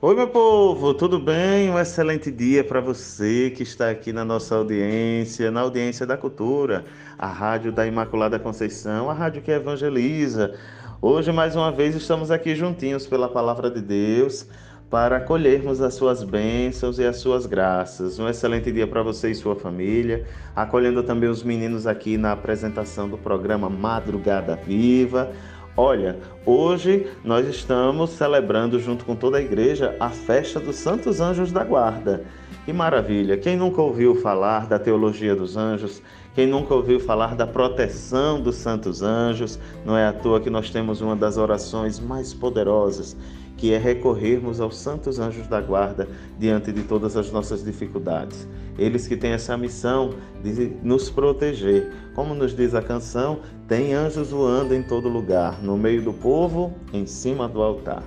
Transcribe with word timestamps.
Oi, 0.00 0.14
meu 0.14 0.28
povo, 0.28 0.94
tudo 0.94 1.18
bem? 1.18 1.68
Um 1.70 1.76
excelente 1.76 2.30
dia 2.30 2.62
para 2.62 2.80
você 2.80 3.50
que 3.50 3.64
está 3.64 3.90
aqui 3.90 4.12
na 4.12 4.24
nossa 4.24 4.54
audiência, 4.54 5.50
na 5.50 5.62
audiência 5.62 6.06
da 6.06 6.16
cultura, 6.16 6.84
a 7.18 7.26
Rádio 7.26 7.72
da 7.72 7.84
Imaculada 7.84 8.38
Conceição, 8.38 9.10
a 9.10 9.12
rádio 9.12 9.42
que 9.42 9.50
evangeliza. 9.50 10.54
Hoje, 11.02 11.32
mais 11.32 11.56
uma 11.56 11.72
vez, 11.72 11.96
estamos 11.96 12.30
aqui 12.30 12.54
juntinhos 12.54 13.08
pela 13.08 13.28
palavra 13.28 13.68
de 13.68 13.80
Deus 13.80 14.46
para 14.88 15.16
acolhermos 15.16 15.80
as 15.82 15.94
suas 15.94 16.22
bênçãos 16.22 17.00
e 17.00 17.04
as 17.04 17.16
suas 17.16 17.44
graças. 17.44 18.20
Um 18.20 18.28
excelente 18.28 18.70
dia 18.70 18.86
para 18.86 19.02
você 19.02 19.32
e 19.32 19.34
sua 19.34 19.56
família, 19.56 20.24
acolhendo 20.54 21.02
também 21.02 21.28
os 21.28 21.42
meninos 21.42 21.88
aqui 21.88 22.16
na 22.16 22.30
apresentação 22.30 23.08
do 23.08 23.18
programa 23.18 23.68
Madrugada 23.68 24.54
Viva. 24.54 25.32
Olha, 25.80 26.18
hoje 26.44 27.06
nós 27.22 27.46
estamos 27.46 28.10
celebrando 28.10 28.80
junto 28.80 29.04
com 29.04 29.14
toda 29.14 29.38
a 29.38 29.40
igreja 29.40 29.94
a 30.00 30.10
festa 30.10 30.58
dos 30.58 30.74
Santos 30.74 31.20
Anjos 31.20 31.52
da 31.52 31.62
Guarda. 31.62 32.24
Que 32.64 32.72
maravilha! 32.72 33.38
Quem 33.38 33.56
nunca 33.56 33.80
ouviu 33.80 34.16
falar 34.16 34.66
da 34.66 34.76
teologia 34.76 35.36
dos 35.36 35.56
anjos? 35.56 36.02
Quem 36.34 36.48
nunca 36.48 36.74
ouviu 36.74 36.98
falar 36.98 37.36
da 37.36 37.46
proteção 37.46 38.40
dos 38.40 38.56
santos 38.56 39.02
anjos? 39.02 39.56
Não 39.86 39.96
é 39.96 40.04
à 40.04 40.12
toa 40.12 40.40
que 40.40 40.50
nós 40.50 40.68
temos 40.68 41.00
uma 41.00 41.14
das 41.14 41.36
orações 41.36 42.00
mais 42.00 42.34
poderosas 42.34 43.16
que 43.58 43.74
é 43.74 43.76
recorrermos 43.76 44.60
aos 44.60 44.78
santos 44.78 45.18
anjos 45.18 45.48
da 45.48 45.60
guarda 45.60 46.08
diante 46.38 46.72
de 46.72 46.84
todas 46.84 47.16
as 47.16 47.30
nossas 47.30 47.62
dificuldades. 47.62 48.48
Eles 48.78 49.08
que 49.08 49.16
têm 49.16 49.32
essa 49.32 49.56
missão 49.56 50.14
de 50.42 50.72
nos 50.82 51.10
proteger. 51.10 51.92
Como 52.14 52.34
nos 52.34 52.56
diz 52.56 52.74
a 52.74 52.80
canção, 52.80 53.40
tem 53.66 53.92
anjos 53.92 54.30
voando 54.30 54.74
em 54.74 54.82
todo 54.82 55.08
lugar, 55.08 55.60
no 55.60 55.76
meio 55.76 56.00
do 56.00 56.12
povo, 56.12 56.72
em 56.92 57.04
cima 57.04 57.48
do 57.48 57.60
altar. 57.60 58.04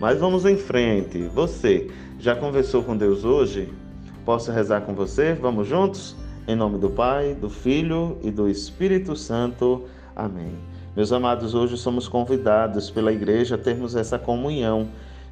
Mas 0.00 0.18
vamos 0.18 0.44
em 0.44 0.56
frente. 0.56 1.22
Você 1.28 1.88
já 2.18 2.34
conversou 2.34 2.82
com 2.82 2.96
Deus 2.96 3.24
hoje? 3.24 3.72
Posso 4.24 4.50
rezar 4.50 4.80
com 4.80 4.94
você? 4.94 5.32
Vamos 5.32 5.68
juntos? 5.68 6.16
Em 6.46 6.56
nome 6.56 6.78
do 6.78 6.90
Pai, 6.90 7.34
do 7.34 7.48
Filho 7.48 8.18
e 8.20 8.30
do 8.32 8.48
Espírito 8.48 9.14
Santo. 9.14 9.84
Amém. 10.16 10.52
Meus 10.98 11.12
amados, 11.12 11.54
hoje 11.54 11.78
somos 11.78 12.08
convidados 12.08 12.90
pela 12.90 13.12
igreja 13.12 13.54
a 13.54 13.56
termos 13.56 13.94
essa 13.94 14.18
comunhão, 14.18 14.88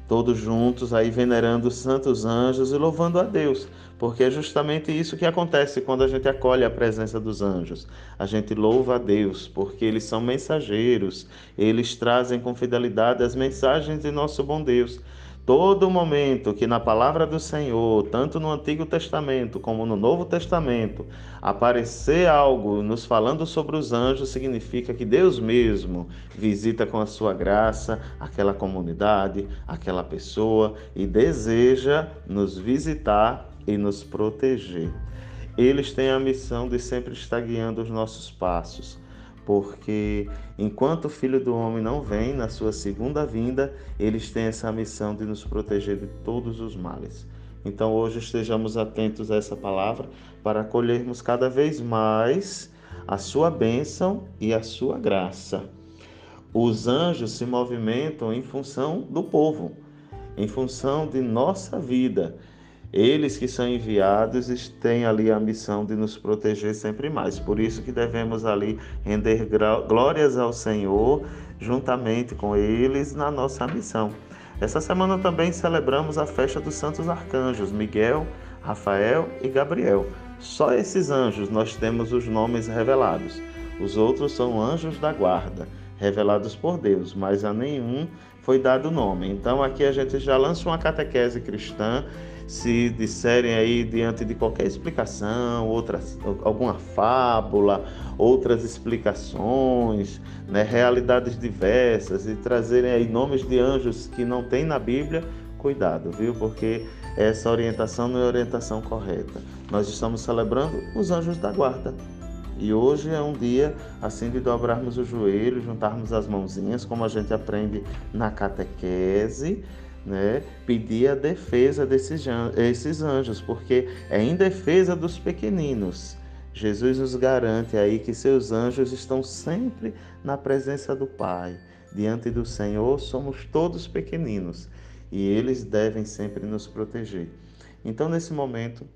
todos 0.07 0.37
juntos 0.37 0.93
aí 0.93 1.11
venerando 1.11 1.67
os 1.67 1.75
santos 1.75 2.23
anjos 2.23 2.71
e 2.71 2.77
louvando 2.77 3.19
a 3.19 3.23
Deus, 3.23 3.67
porque 3.99 4.23
é 4.23 4.31
justamente 4.31 4.97
isso 4.97 5.17
que 5.17 5.25
acontece 5.25 5.81
quando 5.81 6.05
a 6.05 6.07
gente 6.07 6.25
acolhe 6.25 6.63
a 6.63 6.69
presença 6.69 7.19
dos 7.19 7.41
anjos. 7.41 7.85
A 8.17 8.25
gente 8.25 8.55
louva 8.55 8.95
a 8.95 8.97
Deus, 8.97 9.45
porque 9.45 9.83
eles 9.83 10.05
são 10.05 10.21
mensageiros, 10.21 11.27
eles 11.57 11.97
trazem 11.97 12.39
com 12.39 12.55
fidelidade 12.55 13.21
as 13.21 13.35
mensagens 13.35 14.01
de 14.01 14.09
nosso 14.09 14.41
bom 14.45 14.63
Deus. 14.63 15.01
Todo 15.47 15.89
momento 15.89 16.53
que 16.53 16.67
na 16.67 16.77
palavra 16.77 17.25
do 17.25 17.39
Senhor, 17.39 18.03
tanto 18.09 18.37
no 18.37 18.51
Antigo 18.51 18.85
Testamento 18.85 19.61
como 19.61 19.85
no 19.85 19.95
Novo 19.95 20.25
Testamento, 20.25 21.05
aparecer 21.41 22.27
algo 22.27 22.83
nos 22.83 23.05
falando 23.05 23.45
sobre 23.45 23.77
os 23.77 23.93
anjos, 23.93 24.27
significa 24.27 24.93
que 24.93 25.05
Deus 25.05 25.39
mesmo 25.39 26.09
visita 26.37 26.85
com 26.85 26.99
a 26.99 27.05
sua 27.05 27.33
graça 27.33 28.01
aquela 28.19 28.53
comunidade, 28.53 29.47
aquela 29.65 30.03
pessoa 30.03 30.73
e 30.93 31.07
deseja 31.07 32.09
nos 32.27 32.57
visitar 32.57 33.49
e 33.65 33.77
nos 33.77 34.03
proteger. 34.03 34.91
Eles 35.57 35.93
têm 35.93 36.09
a 36.09 36.19
missão 36.19 36.67
de 36.67 36.77
sempre 36.77 37.13
estar 37.13 37.39
guiando 37.39 37.81
os 37.81 37.89
nossos 37.89 38.29
passos 38.29 38.99
porque 39.47 40.29
enquanto 40.59 41.05
o 41.05 41.09
Filho 41.09 41.41
do 41.41 41.55
Homem 41.55 41.81
não 41.81 42.01
vem 42.01 42.33
na 42.33 42.49
sua 42.49 42.73
segunda 42.73 43.25
vinda, 43.25 43.73
eles 43.97 44.29
têm 44.29 44.43
essa 44.43 44.69
missão 44.73 45.15
de 45.15 45.23
nos 45.23 45.45
proteger 45.45 45.95
de 45.95 46.07
todos 46.25 46.59
os 46.59 46.75
males. 46.75 47.25
Então 47.63 47.93
hoje 47.93 48.19
estejamos 48.19 48.75
atentos 48.75 49.31
a 49.31 49.37
essa 49.37 49.55
palavra 49.55 50.09
para 50.43 50.59
acolhermos 50.59 51.21
cada 51.21 51.49
vez 51.49 51.79
mais 51.79 52.69
a 53.07 53.17
sua 53.17 53.49
bênção 53.49 54.25
e 54.37 54.53
a 54.53 54.61
sua 54.61 54.99
graça. 54.99 55.63
Os 56.53 56.85
anjos 56.85 57.31
se 57.31 57.45
movimentam 57.45 58.33
em 58.33 58.43
função 58.43 58.99
do 58.99 59.23
povo, 59.23 59.77
em 60.35 60.49
função 60.49 61.07
de 61.07 61.21
nossa 61.21 61.79
vida. 61.79 62.35
Eles 62.91 63.37
que 63.37 63.47
são 63.47 63.67
enviados 63.67 64.69
têm 64.81 65.05
ali 65.05 65.29
a 65.29 65.39
missão 65.39 65.85
de 65.85 65.93
nos 65.95 66.17
proteger 66.17 66.73
sempre 66.73 67.09
mais. 67.09 67.37
Por 67.37 67.59
isso 67.59 67.81
que 67.81 67.91
devemos 67.91 68.45
ali 68.45 68.79
render 69.03 69.47
glórias 69.87 70.37
ao 70.37 70.53
Senhor 70.53 71.25
juntamente 71.59 72.33
com 72.33 72.55
eles 72.55 73.13
na 73.13 73.29
nossa 73.29 73.67
missão. 73.67 74.11
Essa 74.59 74.79
semana 74.79 75.17
também 75.17 75.51
celebramos 75.51 76.17
a 76.17 76.25
festa 76.25 76.59
dos 76.59 76.75
santos 76.75 77.09
arcanjos 77.09 77.71
Miguel, 77.71 78.25
Rafael 78.61 79.27
e 79.41 79.49
Gabriel. 79.49 80.07
Só 80.39 80.73
esses 80.73 81.09
anjos 81.09 81.49
nós 81.49 81.75
temos 81.75 82.13
os 82.13 82.27
nomes 82.27 82.67
revelados. 82.67 83.41
Os 83.79 83.97
outros 83.97 84.31
são 84.31 84.59
anjos 84.59 84.97
da 84.97 85.13
guarda, 85.13 85.67
revelados 85.97 86.55
por 86.55 86.77
Deus, 86.77 87.13
mas 87.13 87.43
a 87.43 87.53
nenhum 87.53 88.07
foi 88.41 88.59
dado 88.59 88.89
nome. 88.89 89.29
Então 89.29 89.61
aqui 89.61 89.83
a 89.83 89.91
gente 89.91 90.19
já 90.19 90.37
lança 90.37 90.67
uma 90.69 90.77
catequese 90.77 91.41
cristã 91.41 92.05
se 92.47 92.89
disserem 92.89 93.55
aí 93.55 93.83
diante 93.83 94.23
de 94.23 94.33
qualquer 94.33 94.65
explicação, 94.65 95.67
outras, 95.67 96.17
alguma 96.43 96.75
fábula, 96.75 97.83
outras 98.17 98.63
explicações, 98.63 100.21
né, 100.47 100.63
realidades 100.63 101.37
diversas 101.37 102.25
e 102.25 102.35
trazerem 102.35 102.91
aí 102.91 103.07
nomes 103.07 103.45
de 103.45 103.59
anjos 103.59 104.07
que 104.07 104.23
não 104.23 104.43
tem 104.43 104.63
na 104.63 104.79
Bíblia, 104.79 105.25
cuidado, 105.57 106.09
viu? 106.11 106.33
Porque 106.33 106.85
essa 107.17 107.51
orientação 107.51 108.07
não 108.07 108.21
é 108.21 108.25
orientação 108.25 108.81
correta. 108.81 109.41
Nós 109.69 109.89
estamos 109.89 110.21
celebrando 110.21 110.77
os 110.95 111.11
anjos 111.11 111.37
da 111.37 111.51
guarda. 111.51 111.93
E 112.59 112.73
hoje 112.73 113.09
é 113.09 113.21
um 113.21 113.33
dia 113.33 113.75
assim 114.01 114.29
de 114.29 114.39
dobrarmos 114.39 114.97
o 114.97 115.03
joelho, 115.03 115.61
juntarmos 115.61 116.11
as 116.11 116.27
mãozinhas, 116.27 116.83
como 116.83 117.03
a 117.05 117.07
gente 117.07 117.33
aprende 117.33 117.83
na 118.11 118.31
catequese, 118.31 119.63
né, 120.05 120.41
pedir 120.65 121.09
a 121.09 121.15
defesa 121.15 121.85
desses, 121.85 122.25
esses 122.55 123.01
anjos, 123.01 123.41
porque 123.41 123.87
é 124.09 124.21
em 124.21 124.35
defesa 124.35 124.95
dos 124.95 125.19
pequeninos. 125.19 126.17
Jesus 126.53 126.97
nos 126.97 127.15
garante 127.15 127.77
aí 127.77 127.99
que 127.99 128.13
seus 128.13 128.51
anjos 128.51 128.91
estão 128.91 129.21
sempre 129.21 129.93
na 130.23 130.35
presença 130.35 130.95
do 130.95 131.05
Pai. 131.05 131.55
Diante 131.93 132.31
do 132.31 132.45
Senhor 132.45 132.99
somos 132.99 133.45
todos 133.45 133.87
pequeninos 133.87 134.67
e 135.11 135.27
eles 135.27 135.63
devem 135.63 136.05
sempre 136.05 136.45
nos 136.45 136.65
proteger. 136.65 137.29
Então, 137.85 138.09
nesse 138.09 138.33
momento, 138.33 138.87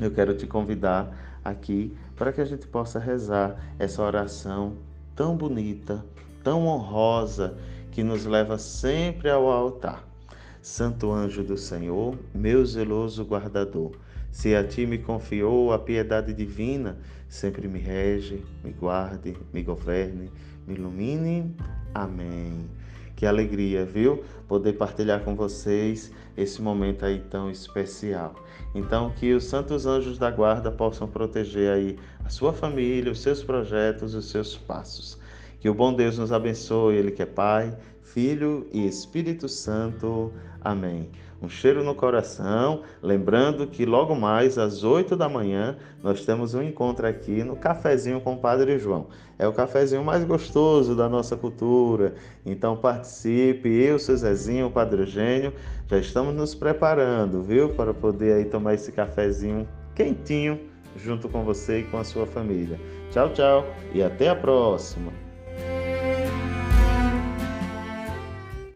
eu 0.00 0.10
quero 0.10 0.34
te 0.34 0.46
convidar 0.46 1.29
aqui 1.44 1.96
para 2.16 2.32
que 2.32 2.40
a 2.40 2.44
gente 2.44 2.66
possa 2.66 2.98
rezar 2.98 3.56
essa 3.78 4.02
oração 4.02 4.76
tão 5.14 5.36
bonita, 5.36 6.04
tão 6.42 6.66
honrosa, 6.66 7.56
que 7.90 8.02
nos 8.02 8.24
leva 8.24 8.56
sempre 8.56 9.28
ao 9.28 9.48
altar. 9.48 10.06
Santo 10.62 11.10
anjo 11.10 11.42
do 11.42 11.56
Senhor, 11.56 12.16
meu 12.34 12.64
zeloso 12.64 13.24
guardador, 13.24 13.92
se 14.30 14.54
a 14.54 14.62
ti 14.62 14.86
me 14.86 14.98
confiou 14.98 15.72
a 15.72 15.78
piedade 15.78 16.32
divina, 16.32 16.98
sempre 17.28 17.66
me 17.66 17.78
rege, 17.78 18.44
me 18.62 18.70
guarde, 18.70 19.36
me 19.52 19.62
governe, 19.62 20.30
me 20.66 20.74
ilumine. 20.74 21.54
Amém. 21.94 22.68
Que 23.20 23.26
alegria, 23.26 23.84
viu? 23.84 24.24
Poder 24.48 24.72
partilhar 24.78 25.20
com 25.20 25.36
vocês 25.36 26.10
esse 26.38 26.62
momento 26.62 27.04
aí 27.04 27.20
tão 27.20 27.50
especial. 27.50 28.34
Então, 28.74 29.10
que 29.10 29.34
os 29.34 29.44
santos 29.44 29.84
anjos 29.84 30.16
da 30.16 30.30
guarda 30.30 30.72
possam 30.72 31.06
proteger 31.06 31.70
aí 31.70 31.98
a 32.24 32.30
sua 32.30 32.54
família, 32.54 33.12
os 33.12 33.20
seus 33.20 33.44
projetos, 33.44 34.14
os 34.14 34.30
seus 34.30 34.56
passos. 34.56 35.18
Que 35.58 35.68
o 35.68 35.74
bom 35.74 35.92
Deus 35.92 36.16
nos 36.16 36.32
abençoe, 36.32 36.96
Ele 36.96 37.10
que 37.10 37.20
é 37.20 37.26
Pai, 37.26 37.76
Filho 38.02 38.66
e 38.72 38.86
Espírito 38.86 39.50
Santo. 39.50 40.32
Amém. 40.62 41.10
Um 41.42 41.48
cheiro 41.48 41.82
no 41.82 41.94
coração, 41.94 42.82
lembrando 43.02 43.66
que 43.66 43.86
logo 43.86 44.14
mais 44.14 44.58
às 44.58 44.84
8 44.84 45.16
da 45.16 45.26
manhã 45.26 45.76
nós 46.02 46.24
temos 46.24 46.54
um 46.54 46.62
encontro 46.62 47.06
aqui 47.06 47.42
no 47.42 47.56
Cafezinho 47.56 48.20
com 48.20 48.34
o 48.34 48.38
Padre 48.38 48.78
João. 48.78 49.06
É 49.38 49.48
o 49.48 49.52
cafezinho 49.54 50.04
mais 50.04 50.22
gostoso 50.22 50.94
da 50.94 51.08
nossa 51.08 51.34
cultura. 51.34 52.14
Então 52.44 52.76
participe, 52.76 53.70
eu, 53.70 53.98
seu 53.98 54.14
Zezinho, 54.14 54.66
o 54.66 54.70
Padre 54.70 55.00
Eugênio, 55.00 55.54
já 55.88 55.96
estamos 55.96 56.34
nos 56.34 56.54
preparando, 56.54 57.42
viu, 57.42 57.70
para 57.70 57.94
poder 57.94 58.34
aí 58.34 58.44
tomar 58.44 58.74
esse 58.74 58.92
cafezinho 58.92 59.66
quentinho 59.94 60.60
junto 60.94 61.26
com 61.26 61.42
você 61.42 61.80
e 61.80 61.84
com 61.84 61.96
a 61.96 62.04
sua 62.04 62.26
família. 62.26 62.78
Tchau, 63.10 63.32
tchau 63.32 63.64
e 63.94 64.02
até 64.02 64.28
a 64.28 64.36
próxima. 64.36 65.29